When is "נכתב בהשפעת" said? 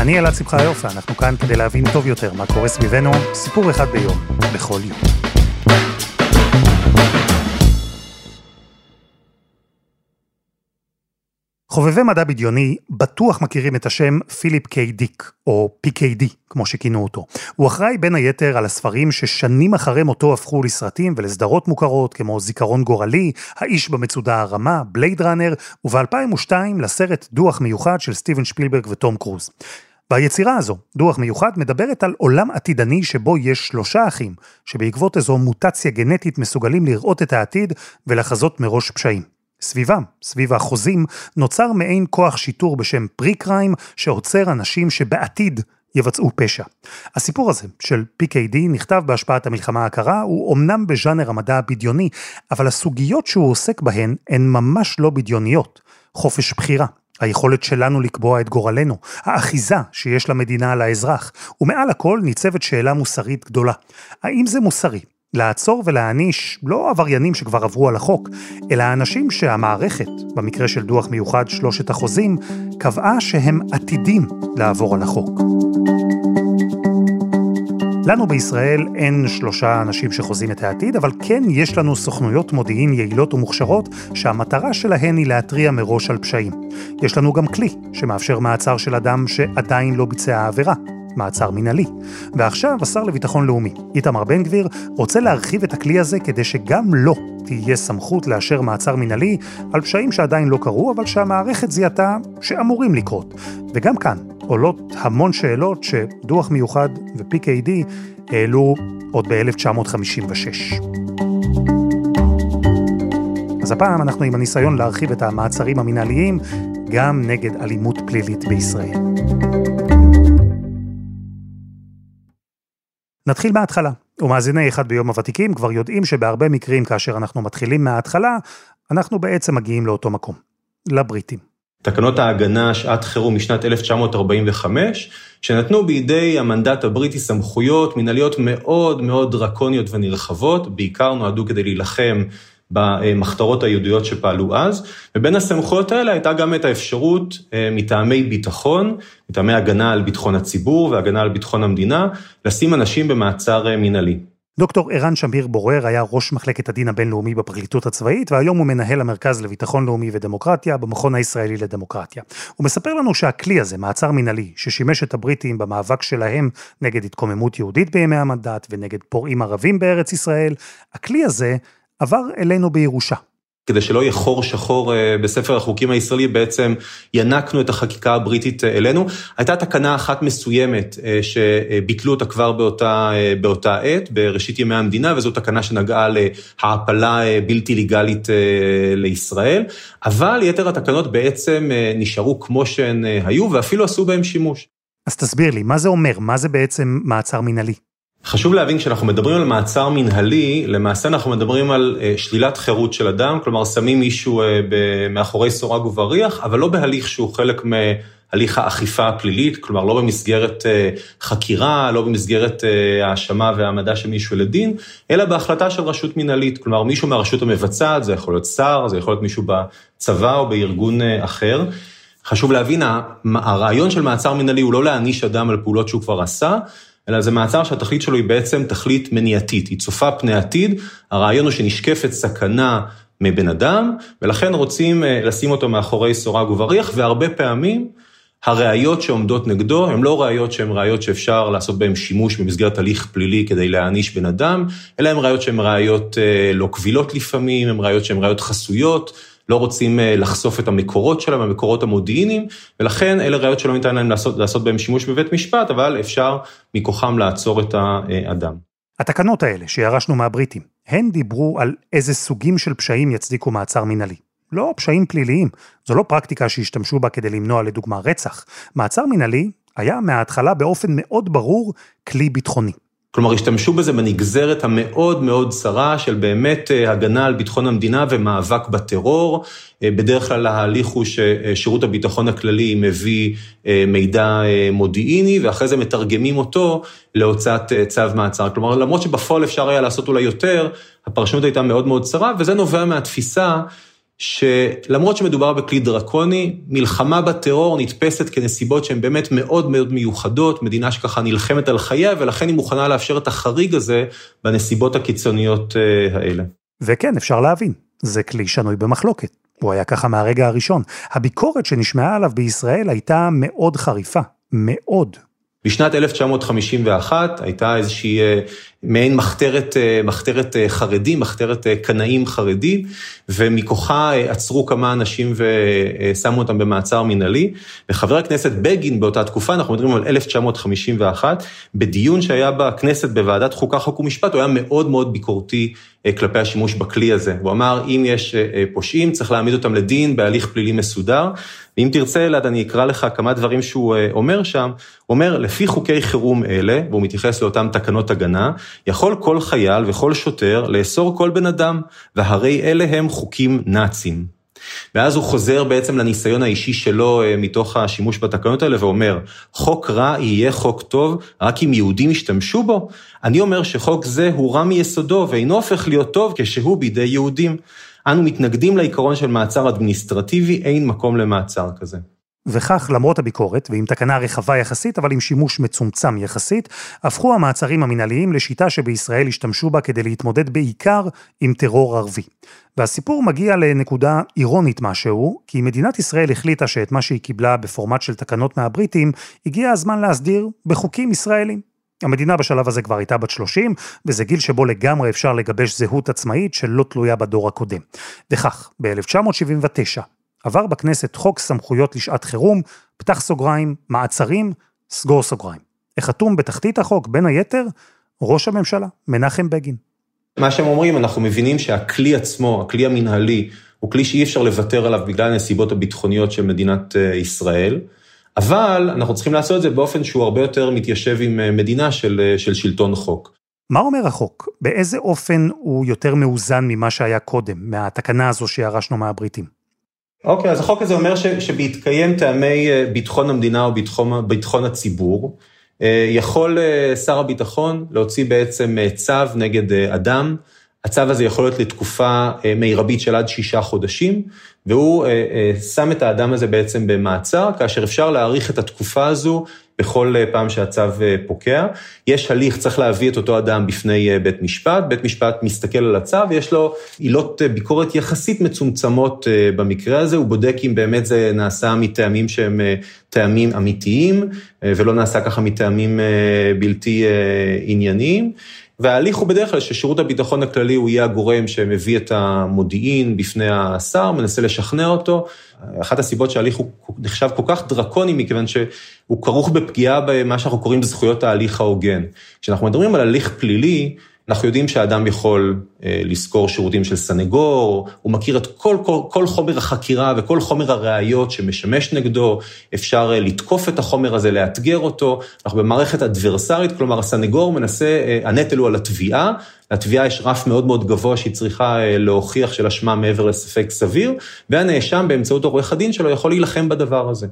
48.70-49.46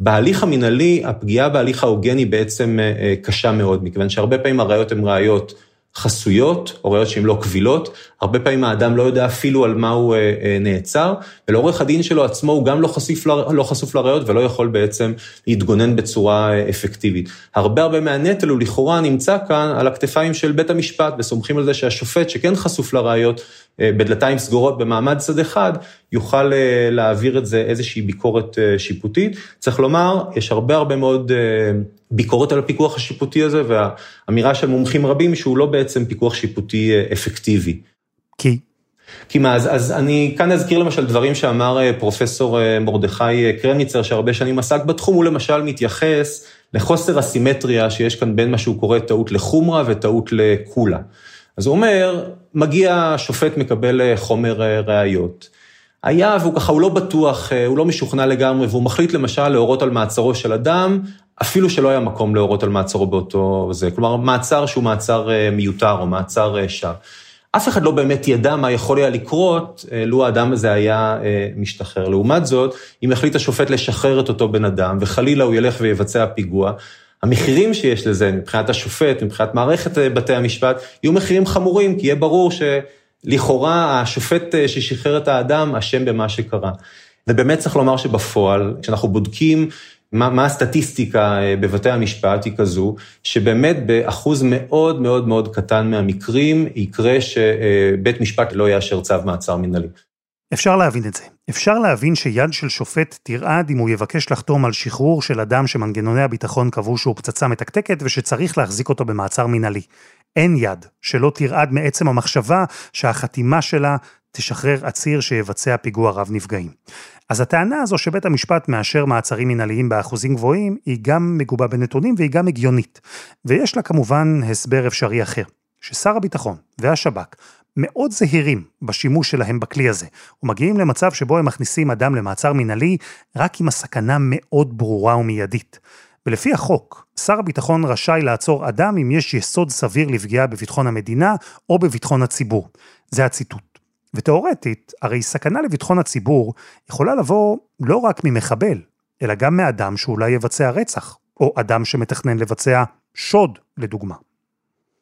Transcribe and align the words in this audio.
בהליך 0.00 0.42
המינהלי, 0.42 1.02
הפגיעה 1.04 1.48
בהליך 1.48 1.84
ההוגן 1.84 2.18
היא 2.18 2.26
בעצם 2.26 2.78
קשה 3.22 3.52
מאוד, 3.52 3.84
מכיוון 3.84 4.08
שהרבה 4.08 4.38
פעמים 4.38 4.60
הראיות 4.60 4.92
הן 4.92 5.04
ראיות 5.04 5.54
חסויות, 5.96 6.78
או 6.84 6.92
ראיות 6.92 7.08
שהן 7.08 7.24
לא 7.24 7.38
קבילות, 7.40 7.94
הרבה 8.20 8.40
פעמים 8.40 8.64
האדם 8.64 8.96
לא 8.96 9.02
יודע 9.02 9.26
אפילו 9.26 9.64
על 9.64 9.74
מה 9.74 9.90
הוא 9.90 10.14
אה, 10.14 10.18
אה, 10.18 10.58
נעצר, 10.60 11.14
ולעורך 11.48 11.80
הדין 11.80 12.02
שלו 12.02 12.24
עצמו 12.24 12.52
הוא 12.52 12.64
גם 12.64 12.80
לא 12.80 12.88
חשוף, 12.88 13.26
לא 13.26 13.62
חשוף 13.62 13.94
לראיות 13.94 14.28
ולא 14.28 14.40
יכול 14.40 14.68
בעצם 14.68 15.12
להתגונן 15.46 15.96
בצורה 15.96 16.52
אה, 16.52 16.68
אפקטיבית. 16.68 17.28
הרבה 17.54 17.82
הרבה 17.82 18.00
מהנטל 18.00 18.48
הוא 18.48 18.60
לכאורה 18.60 19.00
נמצא 19.00 19.36
כאן 19.48 19.74
על 19.78 19.86
הכתפיים 19.86 20.34
של 20.34 20.52
בית 20.52 20.70
המשפט, 20.70 21.14
וסומכים 21.18 21.58
על 21.58 21.64
זה 21.64 21.74
שהשופט 21.74 22.30
שכן 22.30 22.56
חשוף 22.56 22.94
לראיות, 22.94 23.40
בדלתיים 23.80 24.38
סגורות 24.38 24.78
במעמד 24.78 25.18
צד 25.18 25.38
אחד, 25.38 25.72
יוכל 26.12 26.52
להעביר 26.90 27.38
את 27.38 27.46
זה 27.46 27.60
איזושהי 27.60 28.02
ביקורת 28.02 28.58
שיפוטית. 28.78 29.36
צריך 29.58 29.80
לומר, 29.80 30.24
יש 30.36 30.52
הרבה 30.52 30.76
הרבה 30.76 30.96
מאוד 30.96 31.32
ביקורת 32.10 32.52
על 32.52 32.58
הפיקוח 32.58 32.96
השיפוטי 32.96 33.42
הזה, 33.42 33.62
והאמירה 33.68 34.54
של 34.54 34.66
מומחים 34.66 35.06
רבים 35.06 35.34
שהוא 35.34 35.58
לא 35.58 35.66
בעצם 35.66 36.04
פיקוח 36.04 36.34
שיפוטי 36.34 36.92
אה, 36.92 37.12
אפקטיבי. 37.12 37.80
כי? 38.38 38.58
כי 39.28 39.38
מה, 39.38 39.54
אז, 39.54 39.74
אז 39.74 39.92
אני 39.92 40.34
כאן 40.38 40.52
אזכיר 40.52 40.78
למשל 40.78 41.06
דברים 41.06 41.34
שאמר 41.34 41.78
אה, 41.78 41.92
פרופסור 41.98 42.60
אה, 42.60 42.78
מרדכי 42.78 43.52
קרמניצר, 43.62 44.02
שהרבה 44.02 44.34
שנים 44.34 44.58
עסק 44.58 44.84
בתחום, 44.84 45.14
הוא 45.14 45.24
למשל 45.24 45.62
מתייחס 45.62 46.46
לחוסר 46.74 47.18
הסימטריה 47.18 47.90
שיש 47.90 48.16
כאן 48.16 48.36
בין 48.36 48.50
מה 48.50 48.58
שהוא 48.58 48.80
קורא 48.80 48.98
טעות 48.98 49.32
לחומרה 49.32 49.82
וטעות 49.86 50.30
לקולה. 50.32 50.98
אז 51.56 51.66
הוא 51.66 51.76
אומר, 51.76 52.30
מגיע 52.54 53.14
שופט 53.16 53.56
מקבל 53.56 54.00
חומר 54.16 54.82
ראיות. 54.86 55.48
היה, 56.02 56.36
והוא 56.40 56.54
ככה, 56.54 56.72
הוא 56.72 56.80
לא 56.80 56.88
בטוח, 56.88 57.52
הוא 57.66 57.78
לא 57.78 57.84
משוכנע 57.84 58.26
לגמרי, 58.26 58.66
והוא 58.66 58.82
מחליט 58.82 59.12
למשל 59.12 59.48
להורות 59.48 59.82
על 59.82 59.90
מעצרו 59.90 60.34
של 60.34 60.52
אדם 60.52 61.00
אפילו 61.42 61.70
שלא 61.70 61.88
היה 61.88 62.00
מקום 62.00 62.34
להורות 62.34 62.62
על 62.62 62.68
מעצרו 62.68 63.06
באותו 63.06 63.68
זה. 63.72 63.90
כלומר, 63.90 64.16
מעצר 64.16 64.66
שהוא 64.66 64.84
מעצר 64.84 65.28
מיותר 65.52 65.96
או 66.00 66.06
מעצר 66.06 66.56
שווא. 66.68 66.92
אף 67.52 67.68
אחד 67.68 67.82
לא 67.82 67.90
באמת 67.90 68.28
ידע 68.28 68.56
מה 68.56 68.70
יכול 68.70 68.98
היה 68.98 69.10
לקרות 69.10 69.84
לו 70.06 70.26
האדם 70.26 70.52
הזה 70.52 70.72
היה 70.72 71.18
משתחרר. 71.56 72.08
לעומת 72.08 72.46
זאת, 72.46 72.74
אם 73.02 73.12
החליט 73.12 73.34
השופט 73.36 73.70
לשחרר 73.70 74.20
את 74.20 74.28
אותו 74.28 74.48
בן 74.48 74.64
אדם, 74.64 74.98
וחלילה 75.00 75.44
הוא 75.44 75.54
ילך 75.54 75.76
ויבצע 75.80 76.26
פיגוע, 76.26 76.72
המחירים 77.22 77.74
שיש 77.74 78.06
לזה 78.06 78.32
מבחינת 78.32 78.70
השופט, 78.70 79.22
מבחינת 79.22 79.54
מערכת 79.54 79.98
בתי 79.98 80.34
המשפט, 80.34 80.82
יהיו 81.02 81.12
מחירים 81.12 81.46
חמורים, 81.46 81.98
כי 81.98 82.06
יהיה 82.06 82.16
ברור 82.16 82.50
שלכאורה 82.50 84.00
השופט 84.00 84.54
ששחרר 84.66 85.18
את 85.18 85.28
האדם 85.28 85.74
אשם 85.74 86.04
במה 86.04 86.28
שקרה. 86.28 86.70
ובאמת 87.28 87.58
צריך 87.58 87.76
לומר 87.76 87.96
שבפועל, 87.96 88.74
כשאנחנו 88.82 89.08
בודקים 89.08 89.68
מה, 90.12 90.30
מה 90.30 90.44
הסטטיסטיקה 90.44 91.38
בבתי 91.60 91.90
המשפט 91.90 92.44
היא 92.44 92.52
כזו, 92.56 92.96
שבאמת 93.22 93.86
באחוז 93.86 94.42
מאוד 94.42 95.02
מאוד 95.02 95.28
מאוד 95.28 95.54
קטן 95.54 95.90
מהמקרים 95.90 96.68
יקרה 96.74 97.20
שבית 97.20 98.20
משפט 98.20 98.52
לא 98.52 98.70
יאשר 98.70 99.00
צו 99.00 99.14
מעצר 99.24 99.56
מנהלי. 99.56 99.88
אפשר 100.52 100.76
להבין 100.76 101.04
את 101.06 101.14
זה. 101.14 101.22
אפשר 101.50 101.78
להבין 101.78 102.14
שיד 102.14 102.52
של 102.52 102.68
שופט 102.68 103.18
תרעד 103.22 103.70
אם 103.70 103.78
הוא 103.78 103.90
יבקש 103.90 104.32
לחתום 104.32 104.64
על 104.64 104.72
שחרור 104.72 105.22
של 105.22 105.40
אדם 105.40 105.66
שמנגנוני 105.66 106.22
הביטחון 106.22 106.70
קבעו 106.70 106.98
שהוא 106.98 107.16
פצצה 107.16 107.48
מתקתקת 107.48 107.98
ושצריך 108.02 108.58
להחזיק 108.58 108.88
אותו 108.88 109.04
במעצר 109.04 109.46
מנהלי. 109.46 109.82
אין 110.36 110.56
יד 110.56 110.86
שלא 111.02 111.32
תרעד 111.34 111.72
מעצם 111.72 112.08
המחשבה 112.08 112.64
שהחתימה 112.92 113.62
שלה 113.62 113.96
תשחרר 114.32 114.86
עציר 114.86 115.20
שיבצע 115.20 115.76
פיגוע 115.76 116.10
רב 116.10 116.28
נפגעים. 116.30 116.70
אז 117.28 117.40
הטענה 117.40 117.82
הזו 117.82 117.98
שבית 117.98 118.26
המשפט 118.26 118.68
מאשר 118.68 119.04
מעצרים 119.04 119.48
מנהליים 119.48 119.88
באחוזים 119.88 120.34
גבוהים, 120.34 120.76
היא 120.86 120.98
גם 121.02 121.38
מגובה 121.38 121.66
בנתונים 121.66 122.14
והיא 122.18 122.30
גם 122.30 122.48
הגיונית. 122.48 123.00
ויש 123.44 123.76
לה 123.76 123.82
כמובן 123.82 124.40
הסבר 124.50 124.86
אפשרי 124.86 125.22
אחר, 125.22 125.44
ששר 125.80 126.16
הביטחון 126.16 126.56
והשב"כ 126.78 127.36
מאוד 127.80 128.12
זהירים 128.12 128.64
בשימוש 128.82 129.30
שלהם 129.30 129.60
בכלי 129.60 129.88
הזה, 129.88 130.06
ומגיעים 130.42 130.76
למצב 130.76 131.12
שבו 131.12 131.38
הם 131.38 131.44
מכניסים 131.44 131.90
אדם 131.90 132.14
למעצר 132.14 132.52
מנהלי 132.52 132.96
רק 133.36 133.60
אם 133.60 133.68
הסכנה 133.68 134.16
מאוד 134.20 134.78
ברורה 134.78 135.16
ומיידית. 135.16 135.78
ולפי 136.26 136.52
החוק, 136.52 137.06
שר 137.16 137.38
הביטחון 137.38 137.84
רשאי 137.84 138.20
לעצור 138.22 138.68
אדם 138.68 138.98
אם 138.98 139.10
יש 139.10 139.34
יסוד 139.34 139.70
סביר 139.70 140.08
לפגיעה 140.08 140.46
בביטחון 140.46 140.86
המדינה 140.86 141.34
או 141.70 141.78
בביטחון 141.78 142.22
הציבור. 142.22 142.68
זה 143.10 143.24
הציטוט. 143.24 143.78
ותאורטית, 144.14 144.92
הרי 145.02 145.22
סכנה 145.22 145.62
לביטחון 145.62 145.98
הציבור 145.98 146.54
יכולה 146.90 147.14
לבוא 147.14 147.56
לא 147.80 147.96
רק 147.96 148.24
ממחבל, 148.24 148.78
אלא 149.22 149.34
גם 149.34 149.56
מאדם 149.56 149.96
שאולי 149.96 150.30
יבצע 150.30 150.70
רצח, 150.70 151.18
או 151.40 151.52
אדם 151.56 151.84
שמתכנן 151.84 152.38
לבצע 152.38 152.84
שוד, 153.14 153.58
לדוגמה. 153.76 154.14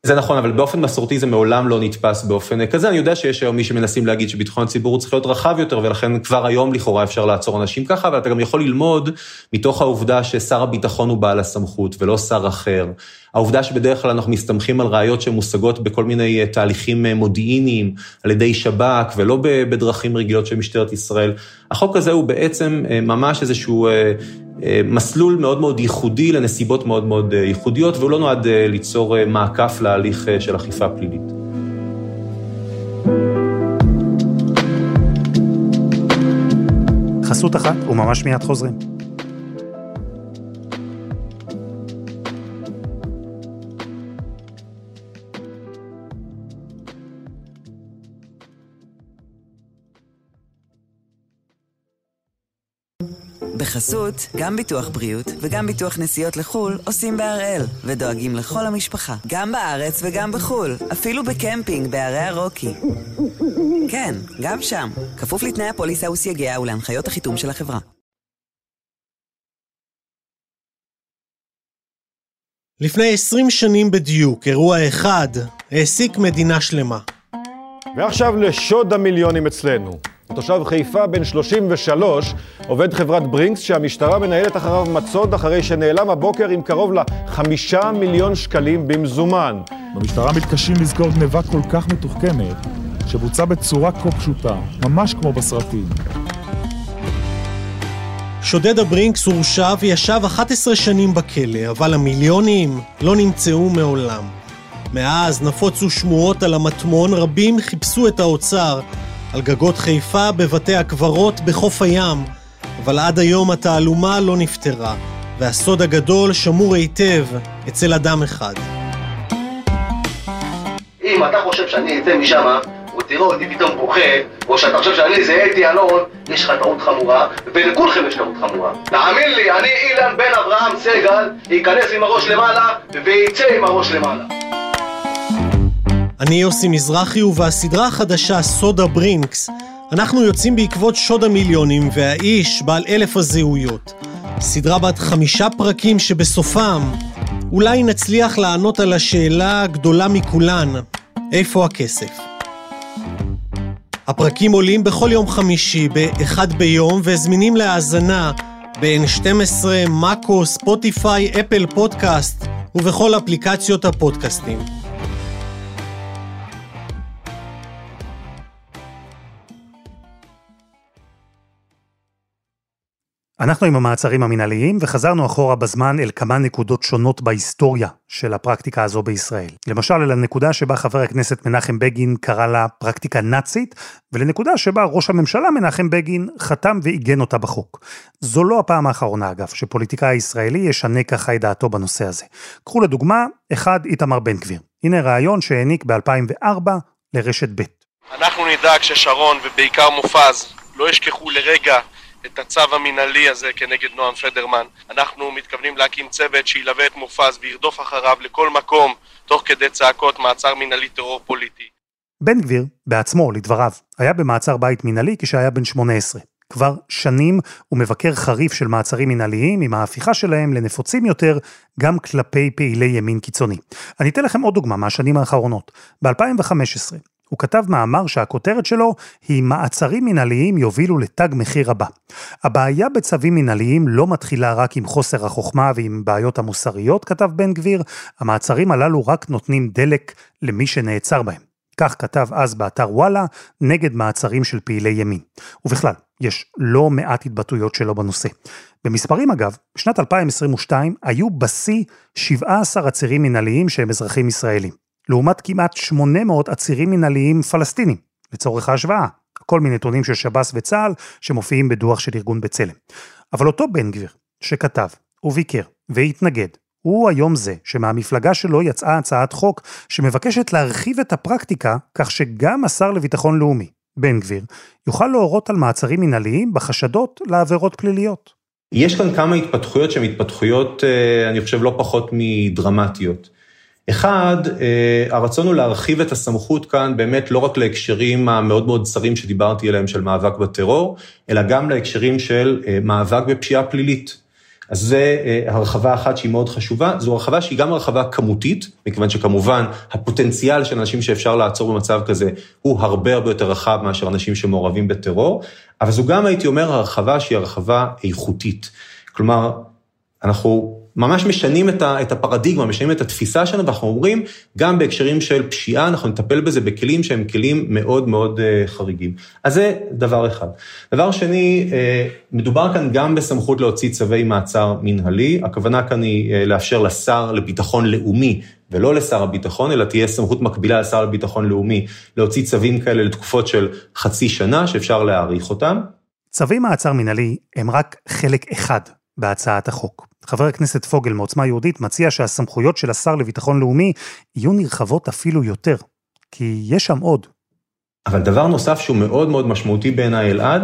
זה 0.07 0.15
נכון, 0.15 0.39
אבל 0.39 0.53
באופן 0.53 0.81
מסורתי 0.81 1.19
זה 1.19 1.27
מעולם 1.27 1.69
לא 1.69 1.81
נתפס 1.81 2.25
באופן 2.25 2.67
כזה. 2.67 2.89
אני 2.89 2.97
יודע 2.97 3.17
שיש 3.17 3.43
היום 3.43 3.57
מי 3.57 3.65
שמנסים 3.65 4.07
להגיד 4.07 4.29
שביטחון 4.29 4.65
הציבור 4.65 4.99
צריך 4.99 5.13
להיות 5.13 5.27
רחב 5.27 5.57
יותר, 5.59 5.79
ולכן 5.79 6.19
כבר 6.19 6.47
היום 6.47 6.73
לכאורה 6.73 7.05
אפשר 7.05 7.27
לעצור 7.27 7.63
אנשים 7.63 7.85
ככה, 7.85 8.09
אבל 8.09 8.19
אתה 8.19 8.29
גם 8.29 8.41
יכול 8.41 8.63
ללמוד 8.63 9.11
מתוך 9.53 9.83
העובדה 9.83 10.25
ששר 10.25 10.63
הביטחון 10.63 11.09
הוא 11.09 11.19
בעל 11.19 11.41
הסמכות 11.41 11.97
ולא 11.99 12.19
שר 12.19 12.49
אחר. 12.49 12.87
העובדה 13.37 13.63
שבדרך 13.63 14.03
כלל 14.03 14.11
אנחנו 14.11 14.33
מסתמכים 14.33 14.81
על 14.81 14.87
ראיות 14.87 15.23
שמושגות 15.23 15.83
בכל 15.83 16.05
מיני 16.05 16.47
תהליכים 16.47 17.07
מודיעיניים 17.07 17.95
על 18.25 18.31
ידי 18.31 18.55
שב"כ 18.55 19.15
ולא 19.17 19.39
בדרכים 19.43 20.17
רגילות 20.17 20.47
של 20.47 20.57
משטרת 20.57 20.93
ישראל. 20.93 21.33
החוק 21.71 21.97
הזה 21.97 22.13
הוא 22.13 22.25
בעצם 22.25 22.85
ממש 23.03 23.43
איזשהו 23.43 23.89
מסלול 24.85 25.37
מאוד 25.41 25.61
מאוד 25.61 25.81
ייחודי 25.81 26.33
לנסיבות 26.33 26.87
מאוד 26.87 27.05
מאוד 27.05 27.33
ייחודיות, 27.33 27.97
והוא 27.97 28.11
לא 28.11 28.19
נועד 28.19 28.47
ליצור 28.47 29.25
מעקף 29.27 29.79
להליך 29.81 30.29
של 30.39 30.57
אכיפה 30.57 30.89
פלילית. 30.89 31.33
חסות 37.25 37.57
אחת 37.57 37.77
וממש 37.89 38.25
מיד 38.25 38.43
חוזרים. 38.43 38.96
בחסות, 53.77 54.27
גם 54.37 54.57
ביטוח 54.57 54.89
בריאות 54.89 55.27
וגם 55.41 55.67
ביטוח 55.67 55.99
נסיעות 55.99 56.37
לחו"ל 56.37 56.79
עושים 56.87 57.17
בהראל, 57.17 57.63
ודואגים 57.85 58.37
לכל 58.37 58.67
המשפחה, 58.67 59.17
גם 59.27 59.53
בארץ 59.53 60.01
וגם 60.03 60.33
בחו"ל, 60.33 60.77
אפילו 60.93 61.25
בקמפינג 61.25 61.91
בערי 61.91 62.19
הרוקי. 62.19 62.75
כן, 63.91 64.15
גם 64.43 64.63
שם, 64.63 64.91
כפוף 65.17 65.43
לתנאי 65.43 65.69
הפוליסה 65.69 66.11
וסייגיה 66.11 66.61
ולהנחיות 66.61 67.07
החיתום 67.07 67.37
של 67.37 67.51
החברה. 67.51 67.79
לפני 72.81 73.13
20 73.13 73.51
שנים 73.51 73.91
בדיוק, 73.91 74.47
אירוע 74.49 74.89
אחד 74.89 75.29
העסיק 75.71 76.19
מדינה 76.19 76.61
שלמה. 76.61 76.99
ועכשיו 77.97 78.37
לשוד 78.37 78.93
המיליונים 78.93 79.47
אצלנו. 79.47 80.16
תושב 80.35 80.65
חיפה 80.65 81.07
בן 81.07 81.25
33, 81.25 82.35
עובד 82.69 82.95
חברת 82.95 83.23
ברינקס 83.31 83.61
שהמשטרה 83.61 84.19
מנהלת 84.19 84.57
אחריו 84.57 84.85
מצוד 84.85 85.35
אחרי 85.35 85.63
שנעלם 85.63 86.11
הבוקר 86.11 86.49
עם 86.49 86.63
קרוב 86.63 86.93
לחמישה 86.93 87.93
מיליון 87.93 88.35
שקלים 88.35 88.89
במזומן. 88.89 89.61
במשטרה 89.95 90.33
מתקשים 90.33 90.77
לזכור 90.81 91.09
גניבה 91.09 91.43
כל 91.43 91.61
כך 91.71 91.89
מתוחכמת, 91.89 92.57
שבוצעה 93.07 93.47
בצורה 93.47 93.93
כה 93.93 94.11
פשוטה, 94.11 94.57
ממש 94.85 95.15
כמו 95.15 95.33
בסרטים. 95.33 95.89
שודד 98.43 98.79
הברינקס 98.79 99.27
הורשע 99.27 99.75
וישב 99.81 100.21
11 100.27 100.77
שנים 100.77 101.15
בכלא, 101.15 101.71
אבל 101.71 101.95
המיליונים 101.95 102.81
לא 103.01 103.17
נמצאו 103.17 103.71
מעולם. 103.71 104.23
מאז 104.93 105.43
נפוצו 105.43 105.91
שמועות 105.91 106.43
על 106.43 106.55
המטמון, 106.55 107.15
רבים 107.15 107.61
חיפשו 107.61 108.09
את 108.09 108.21
האוצר 108.21 108.81
על 109.35 109.41
גגות 109.41 109.79
חיפה, 109.79 110.33
בבתי 110.33 110.75
הקברות, 110.75 111.41
בחוף 111.41 111.83
הים, 111.83 112.25
אבל 112.85 112.99
עד 112.99 113.19
היום 113.19 113.51
התעלומה 113.51 114.21
לא 114.21 114.37
נפתרה, 114.37 114.95
והסוד 115.39 115.83
הגדול 115.83 116.33
שמור 116.33 116.75
היטב 116.75 117.27
אצל 117.69 117.93
אדם 117.93 118.23
אחד. 118.23 118.55
אם 121.05 121.25
אתה 121.25 121.39
חושב 121.45 121.69
שאני 121.69 121.99
אצא 121.99 122.19
משם, 122.19 122.59
או 122.95 123.03
תראה 123.03 123.21
אותי 123.21 123.45
פתאום 123.55 123.71
בוכה, 123.79 124.01
או 124.49 124.59
שאתה 124.59 124.79
חושב 124.79 124.97
שאני 124.97 125.25
זה 125.25 125.47
אתי 125.53 125.67
אלון, 125.67 126.01
יש 126.29 126.45
לך 126.45 126.53
טעות 126.63 126.81
חמורה, 126.81 127.29
ולכולכם 127.55 128.01
יש 128.09 128.15
טעות 128.15 128.35
חמורה. 128.41 128.73
תאמין 128.85 129.35
לי, 129.35 129.51
אני 129.51 129.69
אילן 129.69 130.17
בן 130.17 130.33
אברהם 130.45 130.77
סגל, 130.77 131.31
ייכנס 131.51 131.85
עם 131.95 132.03
הראש 132.03 132.29
למעלה, 132.29 132.69
ויצא 133.05 133.45
עם 133.57 133.65
הראש 133.65 133.93
למעלה. 133.93 134.25
אני 136.21 136.35
יוסי 136.35 136.69
מזרחי, 136.69 137.23
ובסדרה 137.23 137.87
החדשה 137.87 138.43
סוד 138.43 138.81
הברינקס, 138.81 139.51
אנחנו 139.93 140.23
יוצאים 140.23 140.57
בעקבות 140.57 140.97
שוד 140.97 141.25
המיליונים 141.25 141.91
והאיש 141.95 142.63
בעל 142.63 142.85
אלף 142.89 143.17
הזהויות. 143.17 143.93
סדרה 144.41 144.79
בת 144.79 144.99
חמישה 144.99 145.47
פרקים 145.59 145.99
שבסופם 145.99 146.83
אולי 147.53 147.83
נצליח 147.83 148.39
לענות 148.39 148.81
על 148.81 148.93
השאלה 148.93 149.63
הגדולה 149.63 150.09
מכולן, 150.09 150.73
איפה 151.33 151.65
הכסף? 151.65 152.19
הפרקים 154.07 154.53
עולים 154.53 154.85
בכל 154.85 155.09
יום 155.13 155.27
חמישי 155.29 155.89
באחד 155.89 156.53
ביום 156.53 157.01
וזמינים 157.05 157.57
להאזנה 157.57 158.33
ב-N12, 158.81 159.67
מאקו, 159.89 160.47
ספוטיפיי, 160.47 161.31
אפל 161.41 161.67
פודקאסט 161.67 162.45
ובכל 162.75 163.17
אפליקציות 163.17 163.85
הפודקאסטים. 163.85 164.86
אנחנו 173.41 173.67
עם 173.67 173.77
המעצרים 173.77 174.23
המנהליים 174.23 174.79
וחזרנו 174.81 175.27
אחורה 175.27 175.57
בזמן 175.57 176.01
אל 176.01 176.11
כמה 176.17 176.39
נקודות 176.39 176.83
שונות 176.83 177.23
בהיסטוריה 177.23 177.89
של 178.09 178.35
הפרקטיקה 178.35 178.83
הזו 178.83 179.03
בישראל. 179.03 179.51
למשל 179.67 179.95
אל 179.95 180.11
הנקודה 180.11 180.53
שבה 180.53 180.77
חבר 180.77 180.99
הכנסת 180.99 181.47
מנחם 181.47 181.79
בגין 181.79 182.17
קרא 182.21 182.47
לה 182.47 182.69
פרקטיקה 182.69 183.21
נאצית, 183.21 183.75
ולנקודה 184.13 184.57
שבה 184.57 184.85
ראש 184.85 185.11
הממשלה 185.11 185.51
מנחם 185.51 185.91
בגין 185.91 186.29
חתם 186.41 186.79
ועיגן 186.83 187.21
אותה 187.21 187.39
בחוק. 187.39 187.85
זו 188.21 188.45
לא 188.45 188.59
הפעם 188.59 188.87
האחרונה 188.87 189.31
אגב, 189.31 189.49
שפוליטיקאי 189.49 190.15
ישראלי 190.15 190.59
ישנה 190.59 191.03
ככה 191.03 191.35
את 191.35 191.41
דעתו 191.41 191.69
בנושא 191.69 192.05
הזה. 192.05 192.25
קחו 192.65 192.81
לדוגמה, 192.81 193.27
אחד 193.53 193.87
איתמר 193.87 194.19
בן 194.19 194.37
גביר. 194.37 194.61
הנה 194.85 195.01
ראיון 195.01 195.41
שהעניק 195.41 195.85
ב-2004 195.85 196.71
לרשת 197.15 197.49
ב'. 197.55 197.63
אנחנו 198.19 198.47
נדאג 198.47 198.83
ששרון 198.83 199.37
ובעיקר 199.45 199.91
מופז 199.91 200.53
לא 200.77 200.91
ישכחו 200.91 201.31
לרגע 201.31 201.79
את 202.27 202.39
הצו 202.39 202.75
המינהלי 202.75 203.29
הזה 203.29 203.51
כנגד 203.57 203.89
נועם 203.97 204.15
פדרמן. 204.15 204.67
אנחנו 204.91 205.31
מתכוונים 205.31 205.77
להקים 205.77 206.09
צוות 206.09 206.47
שילווה 206.47 206.87
את 206.87 206.97
מופז 206.97 207.39
וירדוף 207.41 207.81
אחריו 207.81 208.17
לכל 208.21 208.51
מקום, 208.51 208.95
תוך 209.27 209.43
כדי 209.45 209.71
צעקות 209.71 210.19
מעצר 210.19 210.55
מינהלי 210.55 210.89
טרור 210.89 211.21
פוליטי. 211.27 211.69
בן 212.21 212.41
גביר, 212.41 212.65
בעצמו, 212.87 213.33
לדבריו, 213.33 213.71
היה 213.99 214.13
במעצר 214.13 214.57
בית 214.57 214.85
מינהלי 214.85 215.17
כשהיה 215.19 215.51
בן 215.51 215.65
18. 215.65 216.21
כבר 216.53 216.75
שנים 216.89 217.41
הוא 217.69 217.79
מבקר 217.79 218.15
חריף 218.15 218.53
של 218.53 218.67
מעצרים 218.67 219.09
מנהליים 219.09 219.61
עם 219.61 219.75
ההפיכה 219.75 220.15
שלהם 220.15 220.53
לנפוצים 220.53 221.07
יותר 221.07 221.39
גם 221.81 221.99
כלפי 221.99 222.51
פעילי 222.51 222.87
ימין 222.87 223.21
קיצוני. 223.21 223.57
אני 224.01 224.09
אתן 224.09 224.25
לכם 224.25 224.41
עוד 224.41 224.55
דוגמה 224.55 224.77
מהשנים 224.77 225.17
האחרונות. 225.17 225.73
ב-2015 226.03 227.16
הוא 227.29 227.39
כתב 227.39 227.65
מאמר 227.69 228.07
שהכותרת 228.07 228.67
שלו 228.67 228.95
היא 229.29 229.43
מעצרים 229.43 230.05
מנהליים 230.05 230.59
יובילו 230.59 230.99
לתג 230.99 231.29
מחיר 231.33 231.71
הבא. 231.71 231.87
הבעיה 232.45 232.89
בצווים 232.89 233.35
מנהליים 233.35 233.89
לא 233.89 234.07
מתחילה 234.07 234.55
רק 234.55 234.77
עם 234.77 234.87
חוסר 234.87 235.27
החוכמה 235.27 235.73
ועם 235.75 236.05
בעיות 236.05 236.39
המוסריות, 236.39 237.05
כתב 237.05 237.31
בן 237.37 237.53
גביר, 237.53 237.83
המעצרים 238.21 238.73
הללו 238.73 239.07
רק 239.07 239.31
נותנים 239.31 239.69
דלק 239.73 240.15
למי 240.43 240.67
שנעצר 240.67 241.23
בהם. 241.23 241.41
כך 241.77 241.97
כתב 241.99 242.27
אז 242.33 242.55
באתר 242.55 242.91
וואלה 242.91 243.25
נגד 243.61 243.95
מעצרים 243.95 244.45
של 244.45 244.61
פעילי 244.61 244.91
ימין. 244.91 245.21
ובכלל, 245.65 245.95
יש 246.21 246.53
לא 246.59 246.91
מעט 246.91 247.27
התבטאויות 247.27 247.75
שלו 247.75 247.95
בנושא. 247.95 248.29
במספרים 248.85 249.31
אגב, 249.31 249.57
בשנת 249.77 249.99
2022 249.99 250.95
היו 251.03 251.31
בשיא 251.31 251.85
17 252.15 252.89
עצירים 252.89 253.23
מנהליים 253.23 253.69
שהם 253.69 253.91
אזרחים 253.91 254.29
ישראלים. 254.29 254.86
לעומת 255.09 255.41
כמעט 255.41 255.77
800 255.77 256.49
עצירים 256.49 256.91
מנהליים 256.91 257.43
פלסטינים, 257.43 257.97
לצורך 258.33 258.69
ההשוואה. 258.69 259.07
כל 259.47 259.61
מיני 259.61 259.75
נתונים 259.75 260.05
של 260.05 260.15
שב"ס 260.15 260.53
וצה"ל 260.55 260.93
שמופיעים 261.21 261.69
בדוח 261.69 261.99
של 261.99 262.13
ארגון 262.15 262.41
בצלם. 262.41 262.75
אבל 263.33 263.47
אותו 263.47 263.65
בן 263.73 263.91
גביר, 263.91 264.09
שכתב, 264.41 264.89
וביקר, 265.25 265.63
והתנגד, 265.89 266.49
הוא 266.83 267.09
היום 267.09 267.37
זה 267.37 267.55
שמהמפלגה 267.65 268.35
שלו 268.35 268.63
יצאה 268.63 268.99
הצעת 268.99 269.33
חוק 269.33 269.61
שמבקשת 269.89 270.53
להרחיב 270.53 271.01
את 271.01 271.13
הפרקטיקה 271.13 271.77
כך 271.95 272.11
שגם 272.11 272.65
השר 272.65 272.91
לביטחון 272.91 273.39
לאומי, 273.39 273.71
בן 273.97 274.21
גביר, 274.21 274.45
יוכל 274.87 275.07
להורות 275.07 275.51
על 275.51 275.57
מעצרים 275.57 276.01
מנהליים 276.01 276.55
בחשדות 276.55 277.21
לעבירות 277.27 277.75
פליליות. 277.75 278.33
יש 278.75 278.95
כאן 278.95 279.15
כמה 279.15 279.35
התפתחויות 279.35 279.91
שהן 279.91 280.05
התפתחויות, 280.05 280.85
אה, 280.85 281.31
אני 281.31 281.41
חושב, 281.41 281.63
לא 281.63 281.75
פחות 281.79 282.11
מדרמטיות. 282.13 283.31
אחד, 283.91 284.37
אה, 284.61 285.07
הרצון 285.11 285.47
הוא 285.47 285.55
להרחיב 285.55 286.01
את 286.01 286.13
הסמכות 286.13 286.67
כאן 286.67 286.97
באמת 286.97 287.31
לא 287.31 287.39
רק 287.39 287.57
להקשרים 287.57 288.29
המאוד 288.29 288.67
מאוד 288.67 288.85
צרים 288.85 289.17
שדיברתי 289.17 289.69
עליהם 289.69 289.87
של 289.87 290.01
מאבק 290.01 290.37
בטרור, 290.39 290.97
אלא 291.31 291.43
גם 291.43 291.71
להקשרים 291.71 292.19
של 292.19 292.63
אה, 292.67 292.79
מאבק 292.83 293.23
בפשיעה 293.27 293.63
פלילית. 293.63 294.17
אז 294.69 294.81
זה 294.81 295.23
אה, 295.25 295.55
הרחבה 295.55 295.95
אחת 295.95 296.17
שהיא 296.17 296.31
מאוד 296.31 296.49
חשובה, 296.49 296.95
זו 296.99 297.13
הרחבה 297.13 297.41
שהיא 297.41 297.59
גם 297.59 297.73
הרחבה 297.73 298.05
כמותית, 298.05 298.71
מכיוון 298.87 299.11
שכמובן 299.11 299.65
הפוטנציאל 299.93 300.65
של 300.65 300.79
אנשים 300.79 301.03
שאפשר 301.03 301.37
לעצור 301.37 301.73
במצב 301.73 302.01
כזה 302.07 302.31
הוא 302.63 302.81
הרבה 302.81 303.15
הרבה 303.15 303.31
יותר 303.31 303.51
רחב 303.51 303.81
מאשר 303.83 304.09
אנשים 304.09 304.35
שמעורבים 304.35 304.89
בטרור, 304.89 305.43
אבל 305.81 305.91
זו 305.91 306.07
גם 306.07 306.27
הייתי 306.27 306.47
אומר 306.47 306.73
הרחבה 306.73 307.21
שהיא 307.21 307.39
הרחבה 307.39 307.87
איכותית. 308.05 308.71
כלומר, 309.13 309.53
אנחנו 310.25 310.76
ממש 310.97 311.27
משנים 311.27 311.69
את 311.83 312.13
הפרדיגמה, 312.13 312.67
משנים 312.67 312.91
את 312.91 313.01
התפיסה 313.01 313.47
שלנו, 313.47 313.67
ואנחנו 313.67 313.89
אומרים, 313.89 314.25
גם 314.59 314.79
בהקשרים 314.79 315.21
של 315.21 315.49
פשיעה, 315.49 315.89
אנחנו 315.89 316.09
נטפל 316.09 316.41
בזה 316.41 316.61
בכלים 316.61 317.03
שהם 317.03 317.25
כלים 317.25 317.67
מאוד 317.69 318.09
מאוד 318.09 318.41
אה, 318.41 318.67
חריגים. 318.67 319.15
אז 319.45 319.55
זה 319.55 319.79
דבר 319.93 320.27
אחד. 320.27 320.47
דבר 320.95 321.11
שני, 321.11 321.71
אה, 321.73 322.09
מדובר 322.33 322.73
כאן 322.75 322.91
גם 322.93 323.15
בסמכות 323.15 323.61
להוציא 323.61 323.91
צווי 323.93 324.23
מעצר 324.23 324.77
מנהלי, 324.83 325.41
הכוונה 325.45 325.83
כאן 325.83 326.03
היא 326.03 326.35
אה, 326.35 326.45
לאפשר 326.45 326.83
לשר 326.83 327.33
לביטחון 327.33 327.87
לאומי, 327.87 328.41
ולא 328.71 328.95
לשר 328.95 329.23
הביטחון, 329.23 329.73
אלא 329.73 329.85
תהיה 329.85 330.07
סמכות 330.07 330.43
מקבילה 330.43 330.81
לשר 330.81 331.05
לביטחון 331.05 331.49
לאומי, 331.49 331.87
להוציא 332.17 332.45
צווים 332.45 332.81
כאלה 332.81 333.03
לתקופות 333.03 333.47
של 333.47 333.69
חצי 333.97 334.29
שנה, 334.29 334.67
שאפשר 334.67 335.03
להאריך 335.03 335.51
אותם. 335.51 335.81
צווי 336.31 336.59
מעצר 336.59 336.93
מנהלי 336.93 337.37
הם 337.57 337.71
רק 337.71 337.97
חלק 338.09 338.53
אחד 338.53 338.81
בהצעת 339.19 339.69
החוק. 339.69 340.07
חבר 340.27 340.47
הכנסת 340.47 340.85
פוגל 340.85 341.13
מעוצמה 341.13 341.47
יהודית 341.47 341.81
מציע 341.81 342.11
שהסמכויות 342.11 342.77
של 342.77 342.91
השר 342.91 343.15
לביטחון 343.15 343.61
לאומי 343.61 343.93
יהיו 344.37 344.53
נרחבות 344.53 345.09
אפילו 345.09 345.45
יותר, 345.45 345.77
כי 346.31 346.63
יש 346.65 346.87
שם 346.87 346.99
עוד. 346.99 347.27
אבל 348.07 348.21
דבר 348.21 348.47
נוסף 348.47 348.81
שהוא 348.81 348.97
מאוד 348.97 349.29
מאוד 349.29 349.47
משמעותי 349.47 349.91
בעיניי 349.91 350.31
אלעד, 350.31 350.63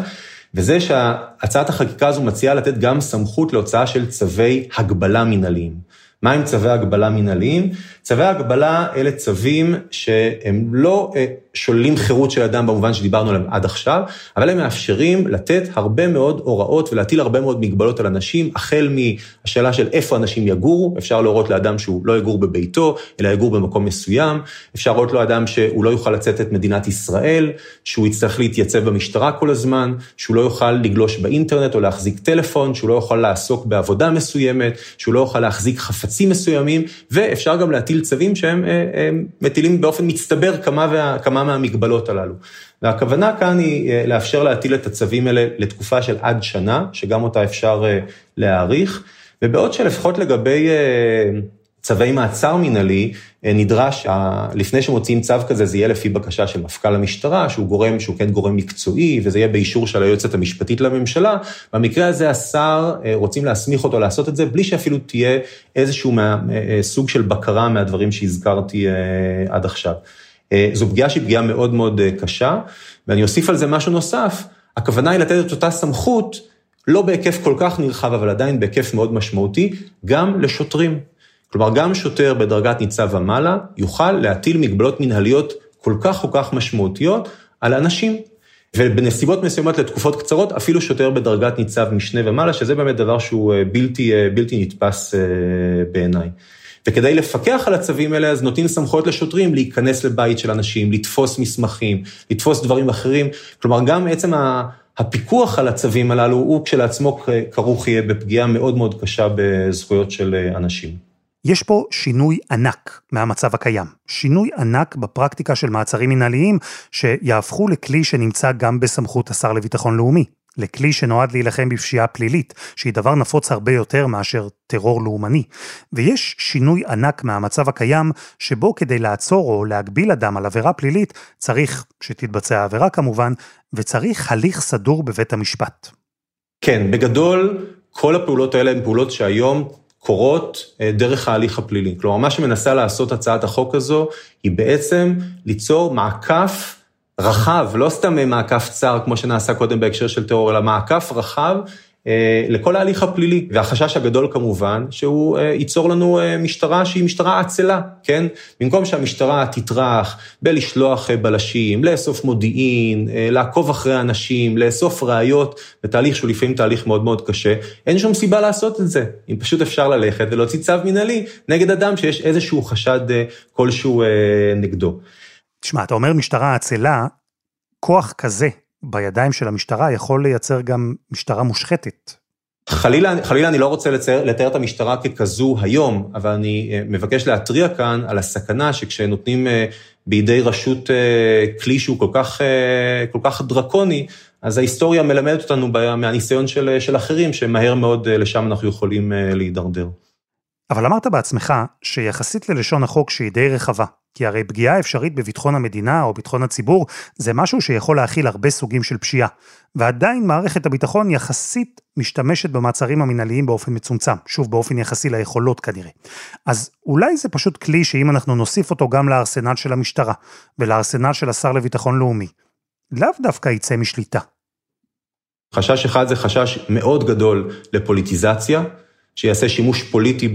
וזה 0.54 0.80
שהצעת 0.80 1.68
החקיקה 1.68 2.08
הזו 2.08 2.22
מציעה 2.22 2.54
לתת 2.54 2.78
גם 2.78 3.00
סמכות 3.00 3.52
להוצאה 3.52 3.86
של 3.86 4.10
צווי 4.10 4.68
הגבלה 4.76 5.24
מנהליים. 5.24 5.74
מה 6.22 6.32
עם 6.32 6.44
צווי 6.44 6.70
הגבלה 6.70 7.10
מנהליים? 7.10 7.70
צווי 8.02 8.24
הגבלה 8.24 8.86
אלה 8.96 9.12
צווים 9.12 9.74
שהם 9.90 10.68
לא 10.72 11.12
אה, 11.16 11.26
שוללים 11.54 11.96
חירות 11.96 12.30
של 12.30 12.42
אדם 12.42 12.66
במובן 12.66 12.94
שדיברנו 12.94 13.30
עליהם 13.30 13.46
עד 13.50 13.64
עכשיו, 13.64 14.02
אבל 14.36 14.50
הם 14.50 14.56
מאפשרים 14.56 15.26
לתת 15.26 15.62
הרבה 15.74 16.08
מאוד 16.08 16.40
הוראות 16.44 16.92
ולהטיל 16.92 17.20
הרבה 17.20 17.40
מאוד 17.40 17.60
מגבלות 17.60 18.00
על 18.00 18.06
אנשים, 18.06 18.50
החל 18.56 18.88
מהשאלה 19.44 19.72
של 19.72 19.88
איפה 19.92 20.16
אנשים 20.16 20.48
יגורו, 20.48 20.94
אפשר 20.98 21.22
להורות 21.22 21.50
לאדם 21.50 21.78
שהוא 21.78 22.06
לא 22.06 22.18
יגור 22.18 22.38
בביתו, 22.38 22.96
אלא 23.20 23.28
יגור 23.28 23.50
במקום 23.50 23.84
מסוים, 23.84 24.40
אפשר 24.74 24.92
להורות 24.92 25.12
לאדם 25.12 25.46
שהוא 25.46 25.84
לא 25.84 25.90
יוכל 25.90 26.10
לצאת 26.10 26.40
את 26.40 26.52
מדינת 26.52 26.88
ישראל, 26.88 27.52
שהוא 27.84 28.06
יצטרך 28.06 28.38
להתייצב 28.38 28.78
במשטרה 28.78 29.32
כל 29.32 29.50
הזמן, 29.50 29.94
שהוא 30.16 30.36
לא 30.36 30.40
יוכל 30.40 30.72
לגלוש 30.72 31.16
באינטרנט 31.16 31.74
או 31.74 31.80
להחזיק 31.80 32.18
טלפון, 32.18 32.74
שהוא 32.74 32.88
לא 32.88 32.94
יוכל 32.94 33.16
לעסוק 33.16 33.66
בעבודה 33.66 34.10
מסוימת, 34.10 34.78
שהוא 34.98 35.14
לא 35.14 35.20
יוכל 35.20 35.40
להחזיק 35.40 35.78
חפצים 35.78 36.11
מסוימים, 36.20 36.84
ואפשר 37.10 37.56
גם 37.56 37.70
להטיל 37.70 38.00
צווים 38.00 38.36
שהם 38.36 38.64
אה, 38.64 38.70
אה, 38.70 39.10
מטילים 39.42 39.80
באופן 39.80 40.04
מצטבר 40.06 40.62
כמה, 40.62 40.88
וה, 40.92 41.18
כמה 41.18 41.44
מהמגבלות 41.44 42.08
הללו. 42.08 42.34
והכוונה 42.82 43.36
כאן 43.40 43.58
היא 43.58 43.90
אה, 43.90 44.06
לאפשר 44.06 44.42
להטיל 44.42 44.74
את 44.74 44.86
הצווים 44.86 45.26
האלה 45.26 45.46
לתקופה 45.58 46.02
של 46.02 46.16
עד 46.20 46.42
שנה, 46.42 46.86
שגם 46.92 47.22
אותה 47.22 47.44
אפשר 47.44 47.84
להאריך, 48.36 49.02
ובעוד 49.42 49.72
שלפחות 49.72 50.18
לגבי 50.18 50.68
צווי 51.82 52.12
מעצר 52.12 52.56
מנהלי, 52.56 53.12
אה, 53.44 53.52
נדרש, 53.52 54.06
לפני 54.54 54.82
שמוציאים 54.82 55.20
צו 55.20 55.34
כזה, 55.48 55.66
זה 55.66 55.76
יהיה 55.76 55.88
לפי 55.88 56.08
בקשה 56.08 56.46
של 56.46 56.60
מפכ"ל 56.60 56.94
המשטרה, 56.94 57.48
שהוא 57.48 57.66
גורם, 57.66 58.00
שהוא 58.00 58.16
כן 58.18 58.30
גורם 58.30 58.56
מקצועי, 58.56 59.20
וזה 59.24 59.38
יהיה 59.38 59.48
באישור 59.48 59.86
של 59.86 60.02
היועצת 60.02 60.34
המשפטית 60.34 60.80
לממשלה. 60.80 61.36
במקרה 61.72 62.06
הזה 62.06 62.30
השר, 62.30 62.94
אה, 63.04 63.14
רוצים 63.14 63.44
להסמיך 63.44 63.84
אותו 63.84 64.00
לעשות 64.00 64.28
את 64.28 64.36
זה, 64.36 64.46
בלי 64.46 64.64
שאפילו 64.64 64.98
תהיה 64.98 65.38
איזשהו 65.76 66.12
מה, 66.12 66.38
אה, 66.52 66.82
סוג 66.82 67.08
של 67.08 67.22
בקרה 67.22 67.68
מהדברים 67.68 68.12
שהזכרתי 68.12 68.86
עד 69.48 69.64
עכשיו. 69.64 69.94
זו 70.72 70.88
פגיעה 70.88 71.10
שהיא 71.10 71.22
פגיעה 71.22 71.42
מאוד 71.42 71.74
מאוד 71.74 72.00
קשה, 72.20 72.58
ואני 73.08 73.22
אוסיף 73.22 73.48
על 73.48 73.56
זה 73.56 73.66
משהו 73.66 73.92
נוסף, 73.92 74.44
הכוונה 74.76 75.10
היא 75.10 75.20
לתת 75.20 75.46
את 75.46 75.52
אותה 75.52 75.70
סמכות, 75.70 76.36
לא 76.88 77.02
בהיקף 77.02 77.38
כל 77.44 77.54
כך 77.58 77.80
נרחב, 77.80 78.12
אבל 78.12 78.28
עדיין 78.28 78.60
בהיקף 78.60 78.94
מאוד 78.94 79.12
משמעותי, 79.14 79.72
גם 80.04 80.40
לשוטרים. 80.40 80.98
כלומר, 81.52 81.70
גם 81.74 81.94
שוטר 81.94 82.34
בדרגת 82.34 82.80
ניצב 82.80 83.08
ומעלה 83.12 83.58
יוכל 83.76 84.12
להטיל 84.12 84.56
מגבלות 84.56 85.00
מנהליות 85.00 85.52
כל 85.78 85.94
כך 86.00 86.16
כל 86.16 86.28
כך 86.32 86.52
משמעותיות 86.52 87.28
על 87.60 87.74
אנשים. 87.74 88.16
ובנסיבות 88.76 89.42
מסוימות 89.42 89.78
לתקופות 89.78 90.22
קצרות, 90.22 90.52
אפילו 90.52 90.80
שוטר 90.80 91.10
בדרגת 91.10 91.58
ניצב 91.58 91.88
משנה 91.92 92.20
ומעלה, 92.24 92.52
שזה 92.52 92.74
באמת 92.74 92.96
דבר 92.96 93.18
שהוא 93.18 93.54
אה, 93.54 93.64
בלתי, 93.64 94.12
אה, 94.12 94.28
בלתי 94.34 94.62
נתפס 94.62 95.14
אה, 95.14 95.20
בעיניי. 95.92 96.28
וכדי 96.88 97.14
לפקח 97.14 97.64
על 97.66 97.74
הצווים 97.74 98.12
האלה, 98.12 98.28
אז 98.28 98.42
נותנים 98.42 98.68
סמכויות 98.68 99.06
לשוטרים 99.06 99.54
להיכנס 99.54 100.04
לבית 100.04 100.38
של 100.38 100.50
אנשים, 100.50 100.92
לתפוס 100.92 101.38
מסמכים, 101.38 102.02
לתפוס 102.30 102.62
דברים 102.62 102.88
אחרים. 102.88 103.28
כלומר, 103.62 103.80
גם 103.86 104.06
עצם 104.06 104.32
הפיקוח 104.98 105.58
על 105.58 105.68
הצווים 105.68 106.10
הללו, 106.10 106.36
הוא 106.36 106.64
כשלעצמו 106.64 107.20
כרוך 107.50 107.88
יהיה 107.88 108.02
בפגיעה 108.02 108.46
מאוד 108.46 108.76
מאוד 108.76 109.00
קשה 109.00 109.28
בזכויות 109.34 110.10
של 110.10 110.50
אנשים. 110.56 111.11
יש 111.44 111.62
פה 111.62 111.84
שינוי 111.90 112.38
ענק 112.50 113.00
מהמצב 113.12 113.54
הקיים. 113.54 113.86
שינוי 114.06 114.50
ענק 114.58 114.96
בפרקטיקה 114.96 115.54
של 115.54 115.70
מעצרים 115.70 116.10
מנהליים, 116.10 116.58
שיהפכו 116.90 117.68
לכלי 117.68 118.04
שנמצא 118.04 118.52
גם 118.52 118.80
בסמכות 118.80 119.30
השר 119.30 119.52
לביטחון 119.52 119.96
לאומי. 119.96 120.24
לכלי 120.58 120.92
שנועד 120.92 121.32
להילחם 121.32 121.68
בפשיעה 121.68 122.06
פלילית, 122.06 122.54
שהיא 122.76 122.92
דבר 122.92 123.14
נפוץ 123.14 123.52
הרבה 123.52 123.72
יותר 123.72 124.06
מאשר 124.06 124.48
טרור 124.66 125.02
לאומני. 125.02 125.42
ויש 125.92 126.36
שינוי 126.38 126.82
ענק 126.88 127.24
מהמצב 127.24 127.68
הקיים, 127.68 128.12
שבו 128.38 128.74
כדי 128.74 128.98
לעצור 128.98 129.52
או 129.52 129.64
להגביל 129.64 130.10
אדם 130.10 130.36
על 130.36 130.46
עבירה 130.46 130.72
פלילית, 130.72 131.12
צריך 131.38 131.84
שתתבצע 132.00 132.60
העבירה 132.60 132.90
כמובן, 132.90 133.32
וצריך 133.72 134.32
הליך 134.32 134.60
סדור 134.60 135.02
בבית 135.02 135.32
המשפט. 135.32 135.88
כן, 136.60 136.90
בגדול, 136.90 137.66
כל 137.90 138.16
הפעולות 138.16 138.54
האלה 138.54 138.70
הן 138.70 138.82
פעולות 138.82 139.10
שהיום 139.10 139.68
קורות 140.04 140.64
אה, 140.80 140.92
דרך 140.92 141.28
ההליך 141.28 141.58
הפלילי. 141.58 141.96
כלומר, 142.00 142.16
מה 142.16 142.30
שמנסה 142.30 142.74
לעשות 142.74 143.12
הצעת 143.12 143.44
החוק 143.44 143.74
הזו, 143.74 144.08
היא 144.42 144.52
בעצם 144.52 145.14
ליצור 145.46 145.94
מעקף 145.94 146.76
רחב, 147.20 147.70
לא 147.74 147.88
סתם 147.88 148.28
מעקף 148.30 148.68
צר 148.72 149.00
כמו 149.04 149.16
שנעשה 149.16 149.54
קודם 149.54 149.80
בהקשר 149.80 150.06
של 150.06 150.26
טרור, 150.26 150.50
אלא 150.50 150.62
מעקף 150.62 151.12
רחב 151.14 151.56
לכל 152.48 152.76
ההליך 152.76 153.02
הפלילי. 153.02 153.48
והחשש 153.50 153.96
הגדול 153.96 154.28
כמובן, 154.30 154.86
שהוא 154.90 155.38
אה, 155.38 155.44
ייצור 155.44 155.88
לנו 155.88 156.20
אה, 156.20 156.38
משטרה 156.38 156.84
שהיא 156.84 157.04
משטרה 157.04 157.40
עצלה, 157.40 157.80
כן? 158.02 158.26
במקום 158.60 158.84
שהמשטרה 158.84 159.46
תטרח 159.52 160.18
בלשלוח 160.42 161.10
בלשים, 161.10 161.84
לאסוף 161.84 162.24
מודיעין, 162.24 163.08
לעקוב 163.12 163.70
אחרי 163.70 164.00
אנשים, 164.00 164.58
לאסוף 164.58 165.02
ראיות, 165.02 165.60
בתהליך 165.84 166.16
שהוא 166.16 166.30
לפעמים 166.30 166.54
תהליך 166.54 166.86
מאוד 166.86 167.04
מאוד 167.04 167.26
קשה, 167.26 167.54
אין 167.86 167.98
שום 167.98 168.14
סיבה 168.14 168.40
לעשות 168.40 168.80
את 168.80 168.88
זה. 168.88 169.04
אם 169.28 169.36
פשוט 169.38 169.60
אפשר 169.60 169.88
ללכת 169.88 170.26
ולהוציא 170.30 170.60
צו 170.60 170.72
מנהלי 170.84 171.26
נגד 171.48 171.70
אדם 171.70 171.96
שיש 171.96 172.20
איזשהו 172.20 172.62
חשד 172.62 173.00
כלשהו 173.52 174.02
נגדו. 174.56 174.98
תשמע, 175.60 175.84
אתה 175.84 175.94
אומר 175.94 176.12
משטרה 176.12 176.54
עצלה, 176.54 177.06
כוח 177.80 178.12
כזה 178.12 178.48
בידיים 178.82 179.32
של 179.32 179.48
המשטרה 179.48 179.92
יכול 179.92 180.22
לייצר 180.22 180.60
גם 180.60 180.94
משטרה 181.10 181.42
מושחתת. 181.42 182.22
חלילה, 182.68 183.24
חלילה 183.24 183.48
אני 183.48 183.58
לא 183.58 183.66
רוצה 183.66 183.90
לצייר, 183.90 184.24
לתאר 184.24 184.46
את 184.46 184.54
המשטרה 184.54 184.96
ככזו 184.96 185.56
היום, 185.60 186.10
אבל 186.14 186.30
אני 186.30 186.70
אה, 186.72 186.82
מבקש 186.88 187.26
להתריע 187.26 187.68
כאן 187.68 188.02
על 188.08 188.18
הסכנה 188.18 188.72
שכשנותנים 188.72 189.46
אה, 189.46 189.66
בידי 190.06 190.40
רשות 190.40 190.90
אה, 190.90 191.44
כלי 191.62 191.78
שהוא 191.78 191.98
כל 191.98 192.08
כך, 192.12 192.40
כל 193.12 193.18
כך 193.24 193.42
דרקוני, 193.42 194.06
אז 194.42 194.58
ההיסטוריה 194.58 195.02
מלמדת 195.02 195.42
אותנו 195.42 195.68
מהניסיון 195.96 196.46
של, 196.46 196.76
של 196.80 196.96
אחרים, 196.96 197.32
שמהר 197.32 197.74
מאוד 197.74 198.08
לשם 198.08 198.46
אנחנו 198.46 198.68
יכולים 198.68 199.12
להידרדר. 199.14 199.88
אבל 200.70 200.86
אמרת 200.86 201.06
בעצמך 201.06 201.54
שיחסית 201.82 202.48
ללשון 202.48 202.82
החוק 202.82 203.10
שהיא 203.10 203.32
די 203.32 203.48
רחבה, 203.48 203.84
כי 204.14 204.26
הרי 204.26 204.44
פגיעה 204.44 204.78
אפשרית 204.78 205.14
בביטחון 205.14 205.54
המדינה 205.54 206.02
או 206.02 206.14
ביטחון 206.14 206.42
הציבור 206.42 206.86
זה 207.16 207.32
משהו 207.34 207.60
שיכול 207.60 207.96
להכיל 207.96 208.26
הרבה 208.26 208.50
סוגים 208.50 208.82
של 208.82 208.98
פשיעה. 208.98 209.28
ועדיין 209.74 210.26
מערכת 210.26 210.66
הביטחון 210.66 211.10
יחסית 211.10 211.80
משתמשת 211.96 212.50
במעצרים 212.50 213.02
המינהליים 213.02 213.46
באופן 213.46 213.74
מצומצם, 213.74 214.14
שוב 214.26 214.50
באופן 214.50 214.78
יחסי 214.78 215.10
ליכולות 215.10 215.60
כנראה. 215.60 215.90
אז 216.46 216.70
אולי 216.86 217.16
זה 217.16 217.28
פשוט 217.28 217.56
כלי 217.56 217.84
שאם 217.84 218.10
אנחנו 218.10 218.34
נוסיף 218.34 218.70
אותו 218.70 218.88
גם 218.88 219.08
לארסנל 219.08 219.56
של 219.56 219.72
המשטרה 219.72 220.14
ולארסנל 220.58 221.12
של 221.12 221.28
השר 221.28 221.52
לביטחון 221.52 221.98
לאומי, 221.98 222.28
לאו 222.92 223.08
דווקא 223.22 223.48
יצא 223.48 223.76
משליטה. 223.76 224.20
חשש 225.54 225.84
אחד 225.84 226.08
זה 226.08 226.16
חשש 226.16 226.66
מאוד 226.68 227.06
גדול 227.06 227.50
לפוליטיזציה. 227.72 228.62
שיעשה 229.16 229.48
שימוש 229.48 229.82
פוליטי 229.82 230.28